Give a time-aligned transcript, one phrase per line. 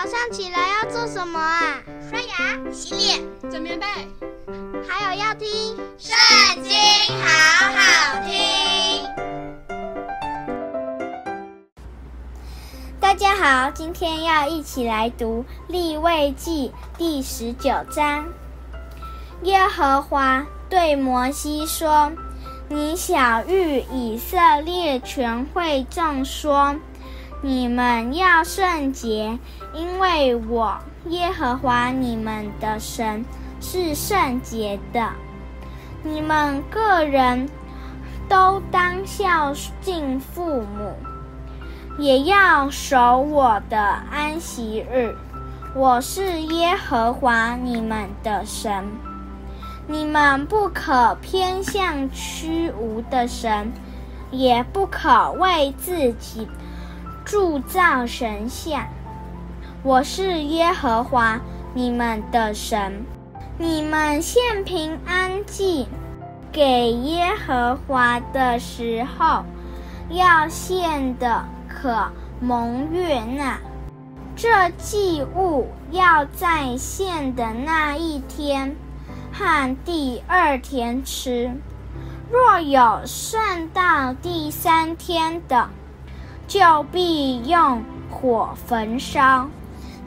[0.00, 1.82] 早上起来要做什么啊？
[2.08, 3.84] 刷牙、洗脸、整棉被，
[4.88, 5.48] 还有要听
[5.98, 6.16] 《圣
[6.62, 6.72] 经》，
[7.20, 7.26] 好
[7.74, 9.04] 好听。
[13.00, 18.24] 大家好，今天要一起来读《利未记》第十九章。
[19.42, 22.12] 耶和华对摩西说
[22.70, 26.76] ：“你晓諭以色列全会众说。”
[27.40, 29.38] 你们要圣洁，
[29.74, 33.24] 因为我耶和华你们的神
[33.60, 35.10] 是圣洁的。
[36.02, 37.48] 你们个人
[38.28, 40.94] 都当孝敬父母，
[41.98, 43.78] 也要守我的
[44.10, 45.14] 安息日。
[45.74, 48.84] 我是耶和华你们的神。
[49.86, 53.72] 你们不可偏向虚无的神，
[54.30, 56.48] 也不可为自己。
[57.24, 58.86] 铸造神像，
[59.88, 61.40] 我是耶和华
[61.72, 63.06] 你们的神。
[63.56, 65.88] 你们献平安祭
[66.52, 69.46] 给耶和华的时候，
[70.10, 72.06] 要献的可
[72.38, 73.58] 蒙悦纳。
[74.36, 78.76] 这祭物要在献的那一天
[79.32, 81.50] 和第二天吃。
[82.30, 85.70] 若有剩到第三天的，
[86.46, 89.48] 就必用火焚烧。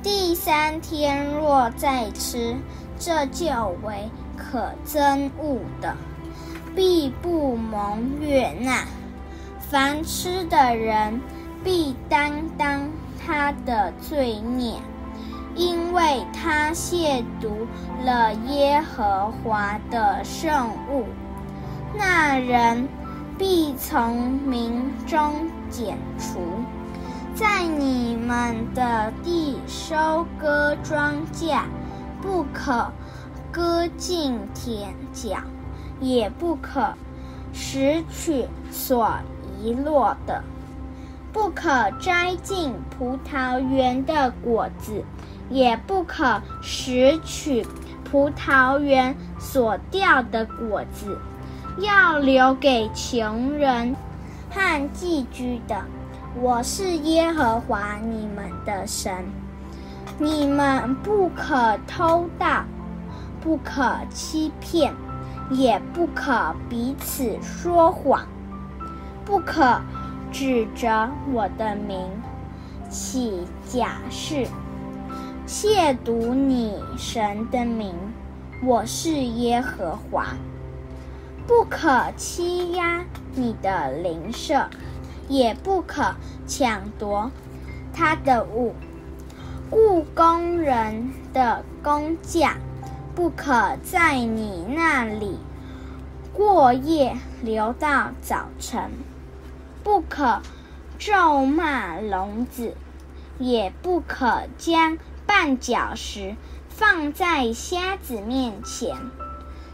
[0.03, 2.55] 第三天若再吃，
[2.99, 3.45] 这就
[3.83, 5.95] 为可憎恶的，
[6.75, 8.83] 必不蒙悦纳。
[9.59, 11.21] 凡吃的人
[11.63, 12.89] 必担当
[13.25, 14.75] 他的罪孽，
[15.55, 17.67] 因为他亵渎
[18.03, 21.05] 了耶和华的圣物。
[21.95, 22.87] 那人。
[23.37, 25.33] 必从民中
[25.71, 26.39] 剪除，
[27.41, 31.63] 在你们的地收割庄稼，
[32.21, 32.91] 不可
[33.51, 35.39] 割尽田角，
[35.99, 36.93] 也不可
[37.51, 39.11] 拾取所
[39.59, 40.43] 遗落的，
[41.33, 45.03] 不可摘尽葡萄园的果子，
[45.49, 47.65] 也不可拾取
[48.03, 51.17] 葡萄园所掉的果子。
[51.79, 53.95] 要留给穷人
[54.51, 55.83] 和寄居的。
[56.39, 59.13] 我是耶和华你们的神。
[60.17, 62.63] 你们不可偷盗，
[63.41, 64.93] 不可欺骗，
[65.49, 68.25] 也不可彼此说谎，
[69.25, 69.81] 不可
[70.31, 72.07] 指着我的名
[72.89, 74.47] 起假誓，
[75.45, 77.93] 亵渎你神的名。
[78.63, 80.27] 我是耶和华。
[81.47, 83.03] 不可欺压
[83.33, 84.69] 你的邻舍，
[85.27, 86.15] 也不可
[86.47, 87.31] 抢夺
[87.93, 88.75] 他的物。
[89.69, 92.57] 雇工人的工价，
[93.15, 95.39] 不可在你那里
[96.33, 98.91] 过夜，留到早晨。
[99.83, 100.41] 不可
[100.99, 102.75] 咒骂聋子，
[103.39, 106.35] 也不可将绊脚石
[106.67, 108.97] 放在瞎子面前。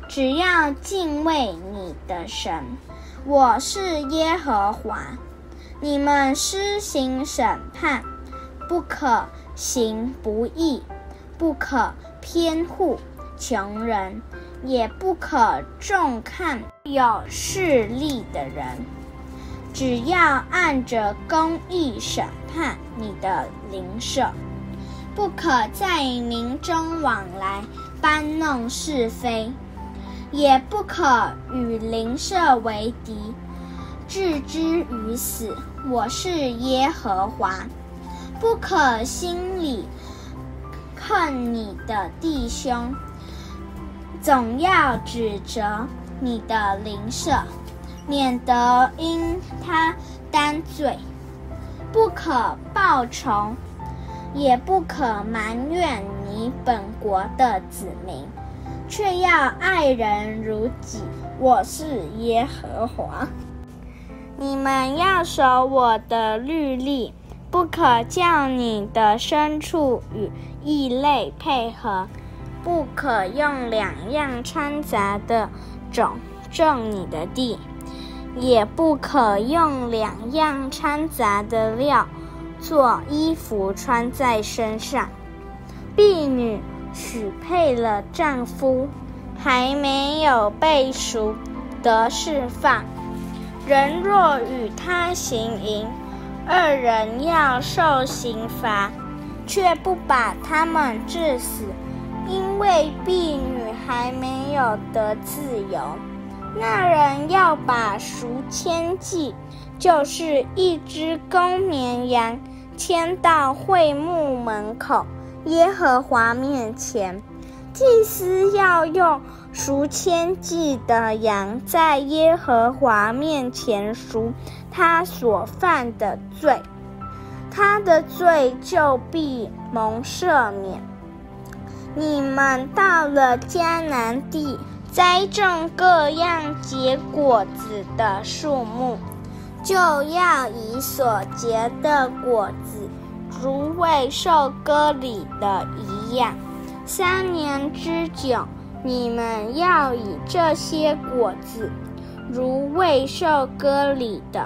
[0.08, 2.64] 只要敬畏你的神，
[3.26, 5.18] 我是耶和华。
[5.80, 8.02] 你们施行审判，
[8.68, 10.82] 不可行不义，
[11.38, 13.00] 不可偏护
[13.38, 14.20] 穷人，
[14.64, 18.66] 也不可重看有势力的人。
[19.72, 24.32] 只要按着公义审判你的邻舍，
[25.16, 27.64] 不可在民中往来
[28.02, 29.52] 搬弄是非。
[30.30, 33.16] 也不可与邻舍为敌，
[34.08, 35.56] 置之于死。
[35.90, 37.56] 我是耶和华。
[38.40, 39.86] 不可心里
[40.96, 42.94] 恨你的弟兄，
[44.22, 45.62] 总要指责
[46.20, 47.32] 你的邻舍，
[48.08, 49.96] 免得因他
[50.32, 50.98] 担罪。
[51.92, 53.56] 不可报仇，
[54.34, 58.26] 也不可埋怨你本国的子民。
[58.90, 61.02] 却要爱人如己。
[61.40, 61.86] 我是
[62.20, 63.28] 耶和华。
[64.40, 67.14] 你们要守我的律例，
[67.50, 70.32] 不可叫你的牲畜与
[70.64, 72.08] 异类配合，
[72.64, 75.50] 不可用两样掺杂的
[75.92, 76.12] 种
[76.52, 77.58] 种你的地，
[78.36, 82.08] 也不可用两样掺杂的料
[82.60, 85.10] 做衣服穿在身上。
[85.96, 86.62] 婢女。
[86.94, 88.88] 许配了丈夫，
[89.38, 91.36] 还没有被赎
[91.84, 92.84] 得释放。
[93.68, 95.86] 人若与他行淫，
[96.48, 98.90] 二人要受刑罚。
[99.48, 101.64] 却不把他们治死，
[102.28, 105.40] 因为婢女还没有得自
[105.72, 105.80] 由。
[106.60, 109.34] 那人要把赎愆祭，
[109.80, 112.38] 就是一只公绵羊，
[112.76, 115.06] 牵到会幕门口
[115.46, 117.22] 耶和华面前。
[117.78, 119.22] 祭司要用
[119.54, 124.34] 赎愆祭的羊，在耶和华面前赎
[124.72, 126.60] 他所犯的罪，
[127.52, 130.82] 他的罪就必蒙赦免。
[131.94, 134.58] 你们到了迦南地，
[134.92, 138.98] 栽种各样结果子的树木，
[139.64, 142.90] 就要以所结的果子，
[143.40, 146.34] 如未受割礼的一样。
[146.88, 148.48] 三年之久，
[148.82, 151.70] 你们要以这些果子，
[152.32, 154.46] 如未受割礼的，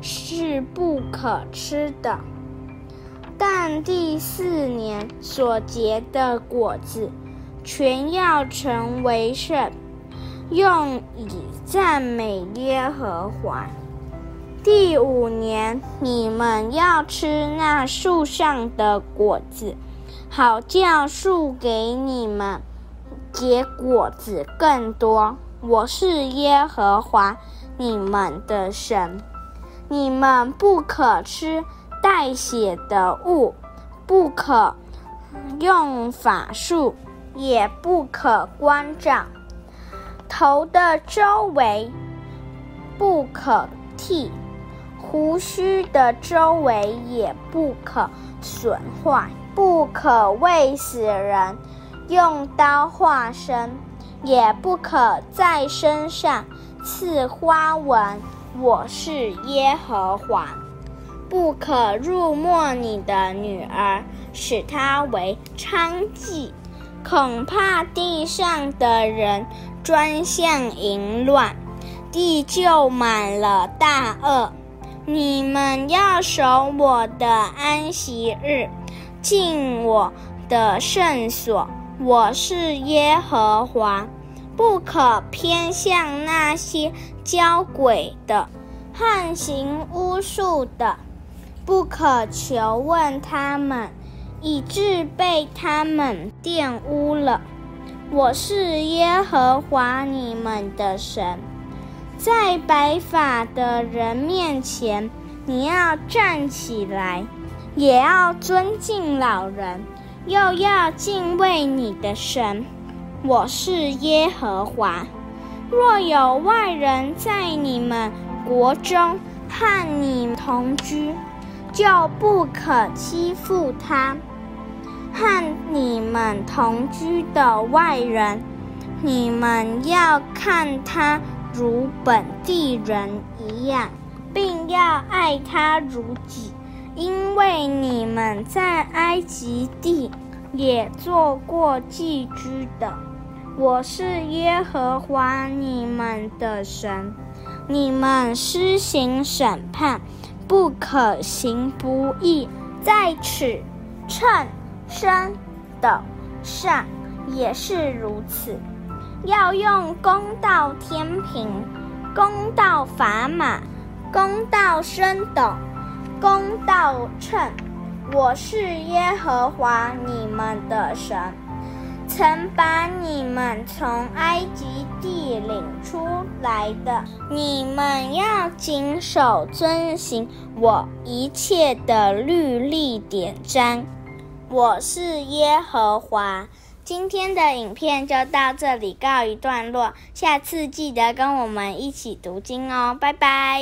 [0.00, 2.16] 是不可吃的。
[3.36, 7.10] 但第四年所结的果子，
[7.64, 9.72] 全要成为圣，
[10.50, 11.26] 用以
[11.64, 13.66] 赞美耶和华。
[14.62, 19.74] 第五年，你们要吃那树上的果子。
[20.28, 22.60] 好叫树给你们
[23.32, 25.36] 结果子更多。
[25.60, 27.36] 我是耶和华
[27.78, 29.18] 你们的神。
[29.88, 31.64] 你们不可吃
[32.02, 33.54] 带血的物，
[34.06, 34.74] 不可
[35.60, 36.94] 用法术，
[37.34, 39.24] 也不可关照。
[40.28, 41.90] 头的周围
[42.98, 44.30] 不可剃，
[45.00, 48.10] 胡须的周围也不可
[48.42, 49.30] 损坏。
[49.56, 51.56] 不可为死人
[52.10, 53.70] 用刀划身，
[54.22, 56.44] 也不可在身上
[56.84, 58.20] 刺花纹。
[58.60, 60.48] 我是耶和华。
[61.30, 64.04] 不可辱没你的女儿，
[64.34, 66.50] 使她为娼妓，
[67.02, 69.46] 恐怕地上的人
[69.82, 71.56] 专向淫乱，
[72.12, 74.52] 地就满了大恶。
[75.06, 78.68] 你们要守我的安息日。
[79.28, 80.12] 进我
[80.48, 81.68] 的圣所，
[81.98, 84.06] 我是耶和华，
[84.56, 86.92] 不可偏向那些
[87.24, 88.48] 交鬼的、
[88.94, 90.94] 和行巫术的，
[91.64, 93.90] 不可求问他们，
[94.40, 97.40] 以致被他们玷污了。
[98.12, 101.40] 我是耶和华你们的神，
[102.16, 105.10] 在白发的人面前，
[105.46, 107.24] 你要站起来。
[107.76, 109.82] 也要尊敬老人，
[110.24, 112.64] 又要敬畏你的神。
[113.22, 115.06] 我是耶和华。
[115.70, 118.10] 若有外人在你们
[118.48, 119.18] 国中
[119.50, 121.14] 和你同居，
[121.70, 121.84] 就
[122.18, 124.16] 不可欺负他。
[125.12, 128.42] 和你们同居的外人，
[129.02, 131.20] 你们要看他
[131.52, 133.90] 如本地人一样，
[134.32, 136.52] 并要爱他如己。
[136.96, 140.10] 因为你们在埃及地
[140.52, 142.94] 也做过寄居的，
[143.58, 147.14] 我是耶和华你们的神。
[147.68, 150.00] 你们施行审判，
[150.48, 152.48] 不可行不义，
[152.82, 153.62] 在尺、
[154.08, 154.46] 秤、
[154.88, 155.34] 升
[155.82, 155.90] 斗
[156.42, 156.86] 上
[157.28, 158.58] 也是如此。
[159.24, 161.50] 要用公道天平，
[162.14, 163.60] 公道砝码，
[164.10, 165.52] 公道升斗。
[166.20, 167.50] 公道秤，
[168.12, 171.18] 我是耶和华你们的神，
[172.08, 174.64] 曾把你们从埃及
[175.00, 176.06] 地领出
[176.40, 177.04] 来的。
[177.30, 180.26] 你们要谨守遵行
[180.58, 183.84] 我一切的律例典章。
[184.48, 186.46] 我是耶和华。
[186.82, 193.60] 今天的影片就到这里告一段落，下次记得跟我们一起读经哦，拜拜。